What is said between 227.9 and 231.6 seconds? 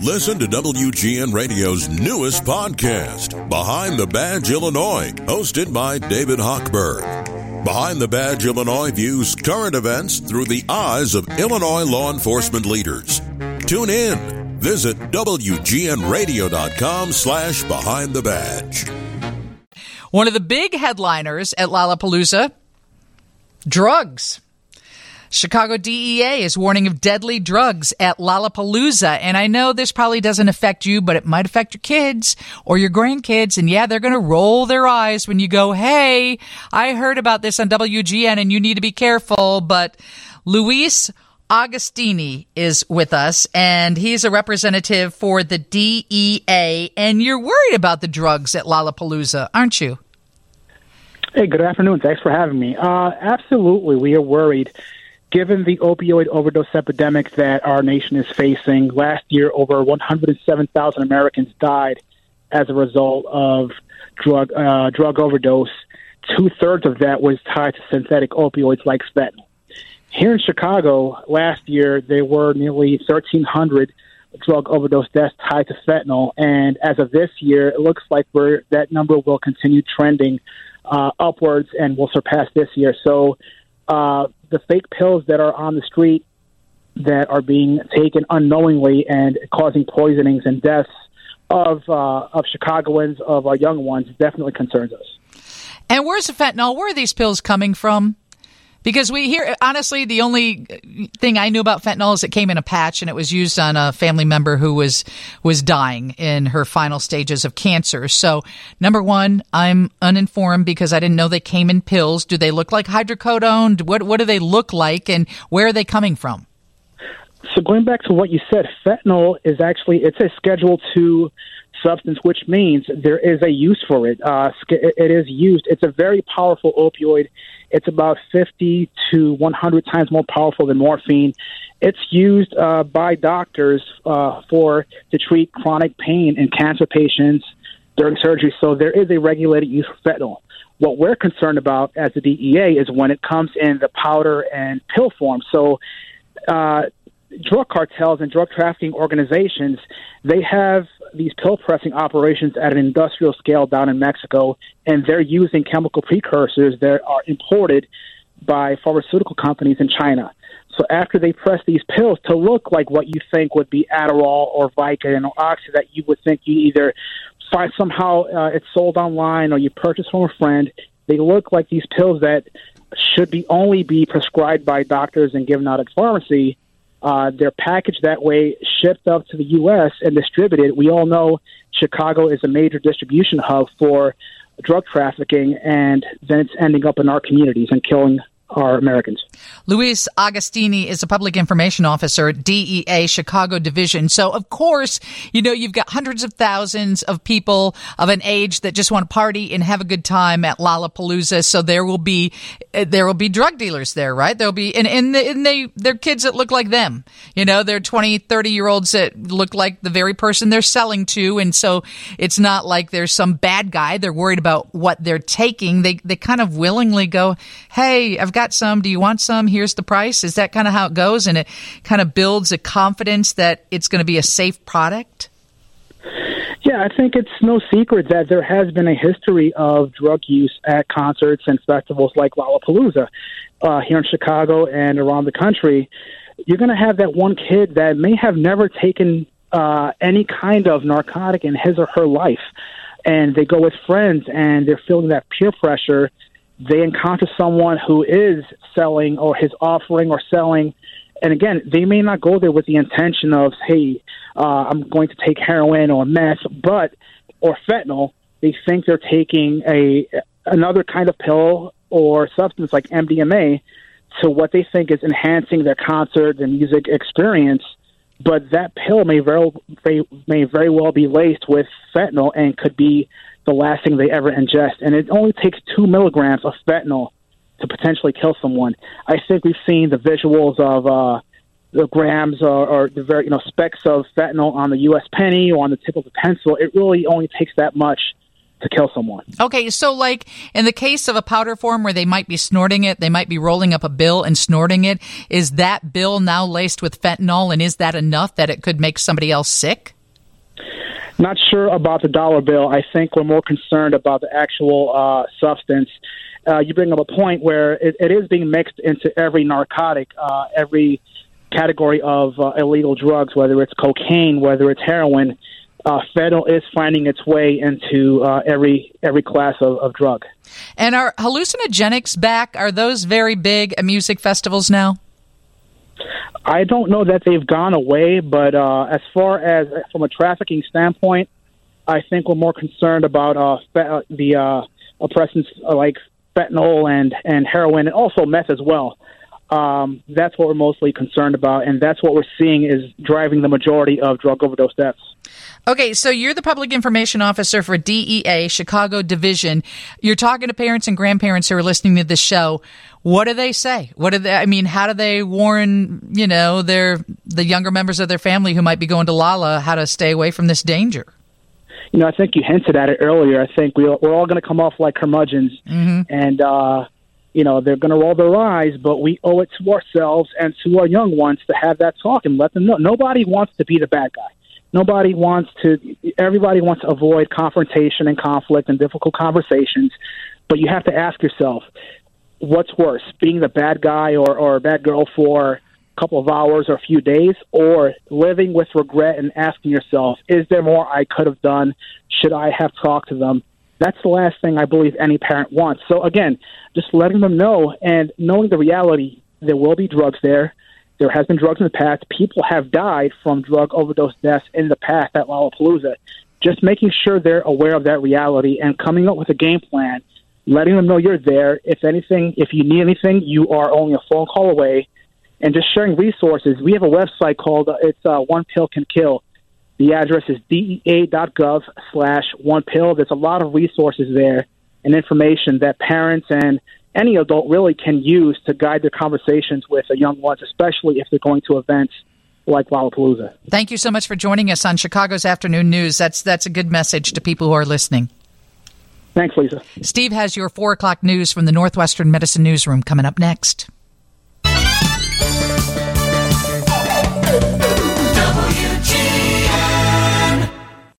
that there has been a history of drug use at concerts and